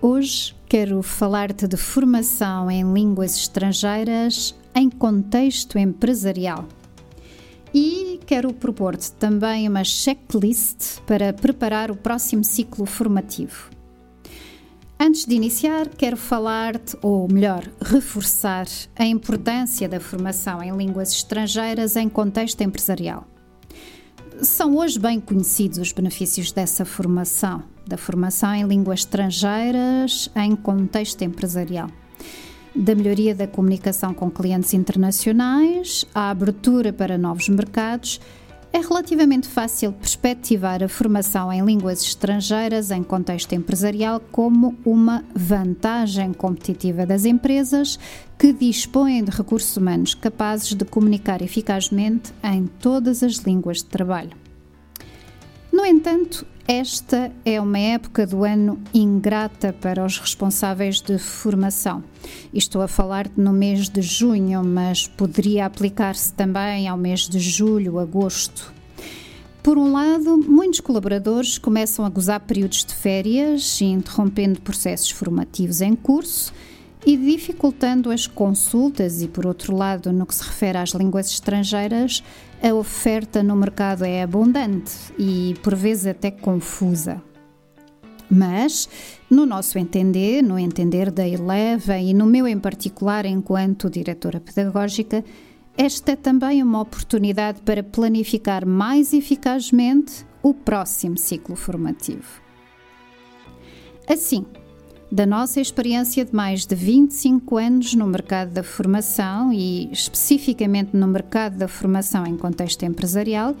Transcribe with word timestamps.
Hoje 0.00 0.54
quero 0.66 1.02
falar-te 1.02 1.68
de 1.68 1.76
formação 1.76 2.70
em 2.70 2.92
línguas 2.92 3.36
estrangeiras 3.36 4.54
em 4.74 4.90
contexto 4.90 5.78
empresarial. 5.78 6.66
E 7.74 8.20
quero 8.26 8.52
propor-te 8.52 9.12
também 9.12 9.68
uma 9.68 9.84
checklist 9.84 11.00
para 11.06 11.32
preparar 11.32 11.90
o 11.90 11.96
próximo 11.96 12.44
ciclo 12.44 12.84
formativo. 12.84 13.70
Antes 14.98 15.24
de 15.24 15.34
iniciar, 15.34 15.88
quero 15.88 16.16
falar-te, 16.16 16.96
ou 17.02 17.26
melhor, 17.26 17.68
reforçar 17.80 18.66
a 18.96 19.04
importância 19.04 19.88
da 19.88 19.98
formação 19.98 20.62
em 20.62 20.76
línguas 20.76 21.10
estrangeiras 21.12 21.96
em 21.96 22.08
contexto 22.08 22.60
empresarial. 22.60 23.26
São 24.42 24.76
hoje 24.76 24.98
bem 24.98 25.20
conhecidos 25.20 25.78
os 25.78 25.92
benefícios 25.92 26.50
dessa 26.50 26.84
formação, 26.84 27.62
da 27.86 27.96
formação 27.96 28.52
em 28.52 28.64
línguas 28.64 29.00
estrangeiras 29.00 30.28
em 30.34 30.56
contexto 30.56 31.22
empresarial. 31.22 31.88
Da 32.74 32.92
melhoria 32.92 33.36
da 33.36 33.46
comunicação 33.46 34.12
com 34.12 34.28
clientes 34.28 34.74
internacionais, 34.74 36.04
à 36.12 36.28
abertura 36.28 36.92
para 36.92 37.16
novos 37.16 37.48
mercados, 37.48 38.20
é 38.72 38.80
relativamente 38.80 39.46
fácil 39.46 39.92
perspectivar 39.92 40.82
a 40.82 40.88
formação 40.88 41.52
em 41.52 41.64
línguas 41.64 42.02
estrangeiras 42.02 42.90
em 42.90 43.02
contexto 43.04 43.52
empresarial 43.54 44.18
como 44.32 44.74
uma 44.84 45.22
vantagem 45.34 46.32
competitiva 46.32 47.06
das 47.06 47.26
empresas 47.26 47.96
que 48.36 48.52
dispõem 48.52 49.22
de 49.22 49.30
recursos 49.30 49.76
humanos 49.76 50.14
capazes 50.14 50.74
de 50.74 50.84
comunicar 50.84 51.42
eficazmente 51.42 52.32
em 52.42 52.66
todas 52.66 53.22
as 53.22 53.34
línguas 53.34 53.78
de 53.78 53.84
trabalho. 53.84 54.41
No 55.82 55.88
entanto, 55.88 56.46
esta 56.68 57.32
é 57.44 57.60
uma 57.60 57.76
época 57.76 58.24
do 58.24 58.44
ano 58.44 58.80
ingrata 58.94 59.72
para 59.72 60.06
os 60.06 60.16
responsáveis 60.16 61.00
de 61.00 61.18
formação. 61.18 62.04
estou 62.54 62.82
a 62.82 62.86
falar-te 62.86 63.40
no 63.40 63.52
mês 63.52 63.88
de 63.88 64.00
junho, 64.00 64.62
mas 64.62 65.08
poderia 65.08 65.66
aplicar-se 65.66 66.32
também 66.34 66.86
ao 66.86 66.96
mês 66.96 67.28
de 67.28 67.40
julho, 67.40 67.98
agosto. 67.98 68.72
Por 69.60 69.76
um 69.76 69.90
lado, 69.90 70.38
muitos 70.38 70.78
colaboradores 70.78 71.58
começam 71.58 72.04
a 72.04 72.08
gozar 72.08 72.38
períodos 72.38 72.84
de 72.84 72.94
férias, 72.94 73.80
interrompendo 73.80 74.60
processos 74.60 75.10
formativos 75.10 75.80
em 75.80 75.96
curso 75.96 76.52
e 77.04 77.16
dificultando 77.16 78.10
as 78.10 78.26
consultas, 78.26 79.22
e 79.22 79.28
por 79.28 79.46
outro 79.46 79.74
lado, 79.76 80.12
no 80.12 80.24
que 80.24 80.34
se 80.34 80.44
refere 80.44 80.78
às 80.78 80.90
línguas 80.90 81.30
estrangeiras, 81.30 82.22
a 82.62 82.72
oferta 82.74 83.42
no 83.42 83.56
mercado 83.56 84.04
é 84.04 84.22
abundante 84.22 84.92
e 85.18 85.54
por 85.62 85.74
vezes 85.74 86.06
até 86.06 86.30
confusa. 86.30 87.20
Mas, 88.30 88.88
no 89.28 89.44
nosso 89.44 89.78
entender, 89.78 90.42
no 90.42 90.58
entender 90.58 91.10
da 91.10 91.26
Eleva 91.26 91.98
e 91.98 92.14
no 92.14 92.24
meu 92.24 92.46
em 92.46 92.58
particular 92.58 93.26
enquanto 93.26 93.90
diretora 93.90 94.40
pedagógica, 94.40 95.24
esta 95.76 96.12
é 96.12 96.16
também 96.16 96.62
uma 96.62 96.80
oportunidade 96.80 97.60
para 97.62 97.82
planificar 97.82 98.66
mais 98.66 99.12
eficazmente 99.12 100.24
o 100.42 100.54
próximo 100.54 101.18
ciclo 101.18 101.56
formativo. 101.56 102.40
Assim, 104.08 104.46
da 105.12 105.26
nossa 105.26 105.60
experiência 105.60 106.24
de 106.24 106.34
mais 106.34 106.64
de 106.64 106.74
25 106.74 107.58
anos 107.58 107.94
no 107.94 108.06
mercado 108.06 108.50
da 108.50 108.62
formação 108.62 109.52
e 109.52 109.92
especificamente 109.92 110.96
no 110.96 111.06
mercado 111.06 111.58
da 111.58 111.68
formação 111.68 112.26
em 112.26 112.34
contexto 112.34 112.82
empresarial, 112.86 113.54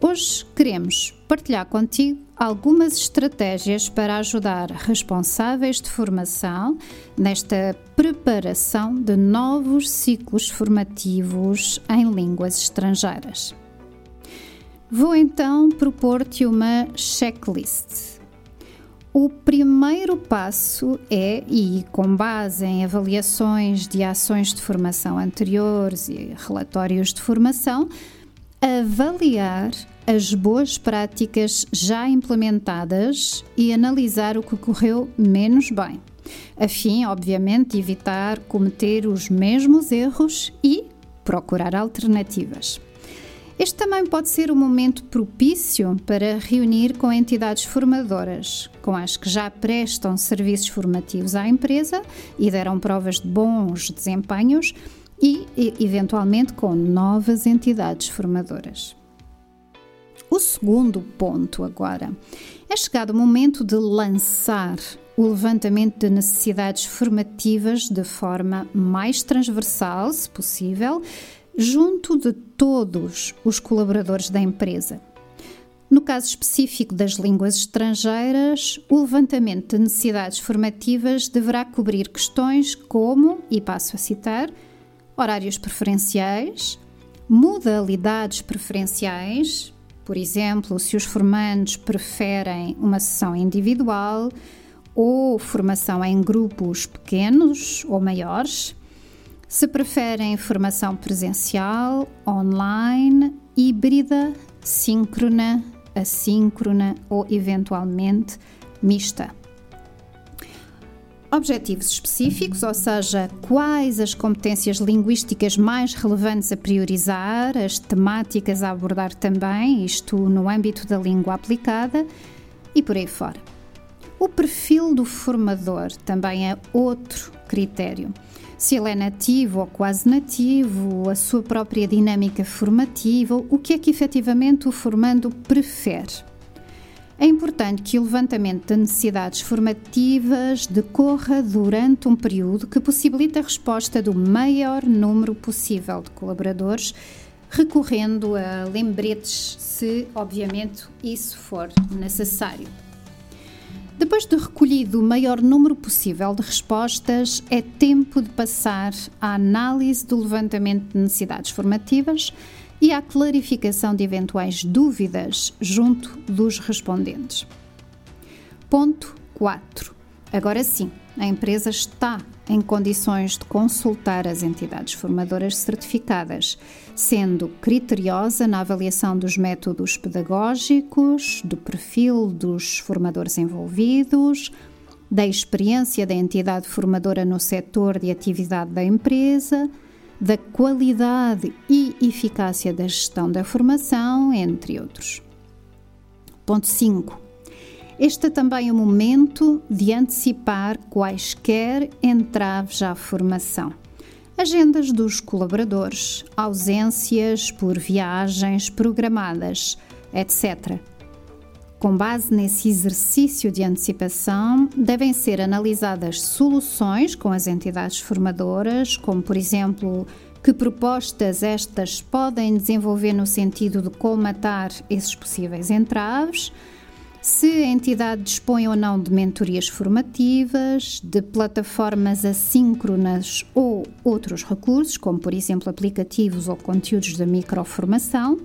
hoje 0.00 0.46
queremos 0.56 1.14
partilhar 1.28 1.66
contigo 1.66 2.18
algumas 2.34 2.94
estratégias 2.94 3.90
para 3.90 4.16
ajudar 4.16 4.70
responsáveis 4.70 5.82
de 5.82 5.90
formação 5.90 6.78
nesta 7.14 7.76
preparação 7.94 8.94
de 8.94 9.16
novos 9.16 9.90
ciclos 9.90 10.48
formativos 10.48 11.78
em 11.90 12.10
línguas 12.10 12.56
estrangeiras. 12.56 13.54
Vou 14.90 15.14
então 15.14 15.68
propor-te 15.68 16.46
uma 16.46 16.88
checklist 16.96 18.15
o 19.18 19.30
primeiro 19.30 20.14
passo 20.14 21.00
é, 21.10 21.42
e 21.48 21.86
com 21.90 22.14
base 22.14 22.66
em 22.66 22.84
avaliações 22.84 23.88
de 23.88 24.02
ações 24.02 24.52
de 24.52 24.60
formação 24.60 25.16
anteriores 25.16 26.10
e 26.10 26.34
relatórios 26.36 27.14
de 27.14 27.22
formação, 27.22 27.88
avaliar 28.60 29.70
as 30.06 30.34
boas 30.34 30.76
práticas 30.76 31.64
já 31.72 32.06
implementadas 32.06 33.42
e 33.56 33.72
analisar 33.72 34.36
o 34.36 34.42
que 34.42 34.54
correu 34.54 35.08
menos 35.16 35.70
bem, 35.70 35.98
a 36.54 36.68
fim, 36.68 37.06
obviamente, 37.06 37.78
evitar 37.78 38.38
cometer 38.40 39.06
os 39.06 39.30
mesmos 39.30 39.92
erros 39.92 40.52
e 40.62 40.84
procurar 41.24 41.74
alternativas. 41.74 42.78
Este 43.58 43.74
também 43.74 44.04
pode 44.04 44.28
ser 44.28 44.50
um 44.50 44.54
momento 44.54 45.02
propício 45.04 45.96
para 46.04 46.38
reunir 46.38 46.98
com 46.98 47.10
entidades 47.10 47.64
formadoras, 47.64 48.70
com 48.82 48.94
as 48.94 49.16
que 49.16 49.30
já 49.30 49.50
prestam 49.50 50.14
serviços 50.16 50.68
formativos 50.68 51.34
à 51.34 51.48
empresa 51.48 52.02
e 52.38 52.50
deram 52.50 52.78
provas 52.78 53.18
de 53.18 53.26
bons 53.26 53.90
desempenhos 53.90 54.74
e, 55.20 55.46
eventualmente, 55.80 56.52
com 56.52 56.74
novas 56.74 57.46
entidades 57.46 58.08
formadoras. 58.08 58.94
O 60.28 60.38
segundo 60.38 61.00
ponto 61.00 61.64
agora 61.64 62.12
é 62.68 62.76
chegado 62.76 63.10
o 63.10 63.16
momento 63.16 63.64
de 63.64 63.76
lançar 63.76 64.76
o 65.16 65.28
levantamento 65.28 65.98
de 65.98 66.10
necessidades 66.10 66.84
formativas 66.84 67.88
de 67.88 68.04
forma 68.04 68.68
mais 68.74 69.22
transversal, 69.22 70.12
se 70.12 70.28
possível, 70.28 71.00
junto 71.56 72.18
de 72.18 72.32
todos 72.32 73.34
os 73.44 73.58
colaboradores 73.58 74.30
da 74.30 74.40
empresa. 74.40 75.00
No 75.88 76.00
caso 76.00 76.26
específico 76.26 76.94
das 76.94 77.12
línguas 77.12 77.56
estrangeiras, 77.56 78.80
o 78.88 79.00
levantamento 79.00 79.76
de 79.76 79.82
necessidades 79.82 80.38
formativas 80.38 81.28
deverá 81.28 81.64
cobrir 81.64 82.08
questões 82.08 82.74
como, 82.74 83.38
e 83.50 83.60
passo 83.60 83.94
a 83.94 83.98
citar, 83.98 84.50
horários 85.16 85.56
preferenciais, 85.56 86.78
modalidades 87.28 88.42
preferenciais, 88.42 89.72
por 90.04 90.16
exemplo, 90.16 90.78
se 90.78 90.96
os 90.96 91.04
formandos 91.04 91.76
preferem 91.76 92.76
uma 92.78 93.00
sessão 93.00 93.34
individual 93.34 94.30
ou 94.94 95.38
formação 95.38 96.04
em 96.04 96.20
grupos 96.20 96.86
pequenos 96.86 97.84
ou 97.88 98.00
maiores, 98.00 98.74
se 99.48 99.68
preferem 99.68 100.36
formação 100.36 100.96
presencial, 100.96 102.08
online, 102.26 103.34
híbrida, 103.56 104.32
síncrona, 104.60 105.62
assíncrona 105.94 106.94
ou 107.08 107.26
eventualmente 107.30 108.38
mista. 108.82 109.34
Objetivos 111.30 111.90
específicos, 111.90 112.62
ou 112.62 112.72
seja, 112.72 113.28
quais 113.46 113.98
as 114.00 114.14
competências 114.14 114.78
linguísticas 114.78 115.56
mais 115.56 115.92
relevantes 115.92 116.52
a 116.52 116.56
priorizar, 116.56 117.56
as 117.58 117.78
temáticas 117.78 118.62
a 118.62 118.70
abordar 118.70 119.14
também, 119.14 119.84
isto 119.84 120.16
no 120.16 120.48
âmbito 120.48 120.86
da 120.86 120.96
língua 120.96 121.34
aplicada 121.34 122.06
e 122.74 122.82
por 122.82 122.96
aí 122.96 123.06
fora. 123.06 123.40
O 124.18 124.28
perfil 124.28 124.94
do 124.94 125.04
formador 125.04 125.92
também 126.04 126.50
é 126.50 126.56
outro 126.72 127.32
critério 127.48 128.14
se 128.58 128.76
ele 128.76 128.90
é 128.90 128.94
nativo 128.94 129.60
ou 129.60 129.66
quase 129.66 130.08
nativo, 130.08 131.10
a 131.10 131.14
sua 131.14 131.42
própria 131.42 131.86
dinâmica 131.86 132.44
formativa, 132.44 133.36
o 133.36 133.58
que 133.58 133.74
é 133.74 133.78
que 133.78 133.90
efetivamente 133.90 134.66
o 134.66 134.72
formando 134.72 135.30
prefere. 135.30 136.24
É 137.18 137.24
importante 137.24 137.82
que 137.82 137.98
o 137.98 138.02
levantamento 138.02 138.66
de 138.66 138.76
necessidades 138.76 139.40
formativas 139.40 140.66
decorra 140.66 141.42
durante 141.42 142.08
um 142.08 142.14
período 142.14 142.66
que 142.66 142.78
possibilite 142.78 143.38
a 143.38 143.42
resposta 143.42 144.02
do 144.02 144.14
maior 144.14 144.84
número 144.84 145.34
possível 145.34 146.02
de 146.02 146.10
colaboradores, 146.10 146.94
recorrendo 147.48 148.36
a 148.36 148.64
lembretes, 148.64 149.56
se 149.58 150.06
obviamente 150.14 150.84
isso 151.02 151.38
for 151.38 151.70
necessário. 151.90 152.85
Depois 153.98 154.26
de 154.26 154.36
recolhido 154.36 155.00
o 155.00 155.02
maior 155.02 155.40
número 155.40 155.74
possível 155.74 156.34
de 156.34 156.42
respostas, 156.42 157.42
é 157.48 157.62
tempo 157.62 158.20
de 158.20 158.28
passar 158.28 158.92
à 159.18 159.34
análise 159.34 160.06
do 160.06 160.20
levantamento 160.20 160.92
de 160.92 160.98
necessidades 160.98 161.50
formativas 161.50 162.30
e 162.78 162.92
à 162.92 163.00
clarificação 163.00 163.94
de 163.94 164.04
eventuais 164.04 164.62
dúvidas 164.62 165.54
junto 165.58 166.10
dos 166.30 166.58
respondentes. 166.58 167.46
Ponto 168.68 169.14
4. 169.34 169.95
Agora 170.32 170.62
sim, 170.64 170.90
a 171.16 171.24
empresa 171.24 171.70
está 171.70 172.20
em 172.48 172.60
condições 172.60 173.32
de 173.32 173.44
consultar 173.44 174.26
as 174.26 174.42
entidades 174.42 174.94
formadoras 174.94 175.56
certificadas, 175.56 176.58
sendo 176.94 177.48
criteriosa 177.60 178.46
na 178.46 178.60
avaliação 178.60 179.18
dos 179.18 179.36
métodos 179.36 179.96
pedagógicos, 179.96 181.42
do 181.44 181.56
perfil 181.56 182.28
dos 182.28 182.78
formadores 182.78 183.38
envolvidos, 183.38 184.52
da 185.10 185.26
experiência 185.26 186.06
da 186.06 186.14
entidade 186.14 186.68
formadora 186.68 187.24
no 187.24 187.38
setor 187.38 187.98
de 187.98 188.10
atividade 188.10 188.72
da 188.72 188.82
empresa, 188.82 189.70
da 190.20 190.36
qualidade 190.36 191.54
e 191.68 191.94
eficácia 192.02 192.72
da 192.72 192.84
gestão 192.88 193.30
da 193.30 193.44
formação, 193.44 194.32
entre 194.32 194.80
outros. 194.80 195.22
Ponto 196.44 196.66
5. 196.66 197.25
Este 197.98 198.26
é 198.26 198.30
também 198.30 198.70
o 198.70 198.74
momento 198.74 199.62
de 199.70 199.92
antecipar 199.92 200.78
quaisquer 200.90 201.88
entraves 202.02 202.82
à 202.82 202.94
formação. 202.94 203.72
Agendas 204.36 204.92
dos 204.92 205.18
colaboradores, 205.18 206.22
ausências 206.36 207.50
por 207.50 207.78
viagens 207.78 208.68
programadas, 208.68 209.78
etc. 210.12 210.78
Com 211.78 211.96
base 211.96 212.34
nesse 212.34 212.68
exercício 212.68 213.50
de 213.50 213.64
antecipação, 213.64 214.68
devem 214.76 215.14
ser 215.14 215.40
analisadas 215.40 216.20
soluções 216.20 217.14
com 217.14 217.32
as 217.32 217.46
entidades 217.46 217.98
formadoras, 217.98 218.98
como 218.98 219.22
por 219.22 219.38
exemplo, 219.38 220.06
que 220.42 220.52
propostas 220.52 221.42
estas 221.42 222.02
podem 222.02 222.58
desenvolver 222.58 223.14
no 223.14 223.26
sentido 223.26 223.80
de 223.80 223.88
colmatar 223.88 224.70
esses 224.90 225.14
possíveis 225.14 225.70
entraves, 225.70 226.52
se 227.26 227.48
a 227.48 227.66
entidade 227.66 228.22
dispõe 228.22 228.68
ou 228.68 228.76
não 228.76 229.02
de 229.02 229.12
mentorias 229.12 229.66
formativas, 229.66 231.00
de 231.02 231.20
plataformas 231.20 232.24
assíncronas 232.24 233.44
ou 233.52 233.84
outros 234.04 234.44
recursos, 234.44 234.96
como 234.96 235.18
por 235.18 235.34
exemplo 235.34 235.68
aplicativos 235.68 236.48
ou 236.48 236.54
conteúdos 236.54 237.16
de 237.16 237.26
microformação, 237.26 238.38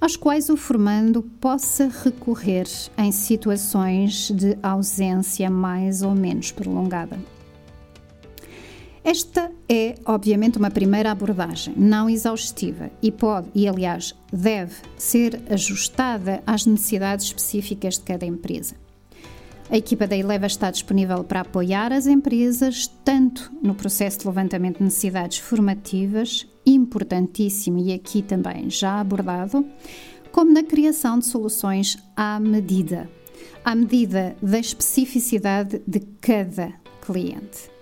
aos 0.00 0.16
quais 0.16 0.48
o 0.48 0.56
formando 0.56 1.22
possa 1.38 1.90
recorrer 2.04 2.66
em 2.96 3.12
situações 3.12 4.30
de 4.30 4.56
ausência 4.62 5.50
mais 5.50 6.00
ou 6.00 6.14
menos 6.14 6.50
prolongada. 6.50 7.18
Esta 9.06 9.52
é, 9.68 9.94
obviamente, 10.04 10.58
uma 10.58 10.68
primeira 10.68 11.12
abordagem, 11.12 11.72
não 11.76 12.10
exaustiva 12.10 12.90
e 13.00 13.12
pode, 13.12 13.48
e 13.54 13.68
aliás 13.68 14.16
deve, 14.32 14.74
ser 14.98 15.40
ajustada 15.48 16.42
às 16.44 16.66
necessidades 16.66 17.26
específicas 17.26 17.98
de 17.98 18.00
cada 18.00 18.26
empresa. 18.26 18.74
A 19.70 19.76
equipa 19.76 20.08
da 20.08 20.16
Eleva 20.16 20.46
está 20.46 20.72
disponível 20.72 21.22
para 21.22 21.42
apoiar 21.42 21.92
as 21.92 22.08
empresas, 22.08 22.88
tanto 23.04 23.52
no 23.62 23.76
processo 23.76 24.18
de 24.18 24.26
levantamento 24.26 24.78
de 24.78 24.82
necessidades 24.82 25.38
formativas, 25.38 26.44
importantíssimo 26.66 27.78
e 27.78 27.92
aqui 27.92 28.22
também 28.22 28.68
já 28.68 28.98
abordado, 28.98 29.64
como 30.32 30.52
na 30.52 30.64
criação 30.64 31.20
de 31.20 31.26
soluções 31.26 31.96
à 32.16 32.40
medida, 32.40 33.08
à 33.64 33.72
medida 33.72 34.34
da 34.42 34.58
especificidade 34.58 35.80
de 35.86 36.00
cada 36.20 36.72
cliente. 37.00 37.75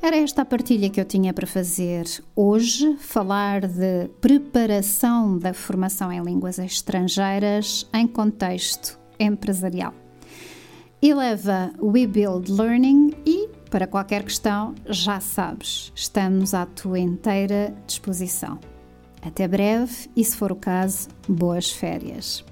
Era 0.00 0.16
esta 0.16 0.42
a 0.42 0.44
partilha 0.44 0.88
que 0.88 1.00
eu 1.00 1.04
tinha 1.04 1.34
para 1.34 1.46
fazer 1.46 2.06
hoje, 2.34 2.96
falar 2.98 3.66
de 3.66 4.08
preparação 4.20 5.36
da 5.36 5.52
formação 5.52 6.12
em 6.12 6.22
línguas 6.22 6.58
estrangeiras 6.60 7.88
em 7.92 8.06
contexto 8.06 8.98
empresarial. 9.18 9.92
Eleva 11.02 11.72
We 11.82 12.06
Build 12.06 12.50
Learning 12.50 13.12
e, 13.26 13.48
para 13.70 13.88
qualquer 13.88 14.22
questão, 14.22 14.74
já 14.86 15.18
sabes, 15.18 15.92
estamos 15.94 16.54
à 16.54 16.64
tua 16.64 17.00
inteira 17.00 17.74
disposição. 17.84 18.60
Até 19.20 19.48
breve 19.48 20.08
e, 20.14 20.24
se 20.24 20.36
for 20.36 20.52
o 20.52 20.56
caso, 20.56 21.08
boas 21.28 21.70
férias. 21.70 22.44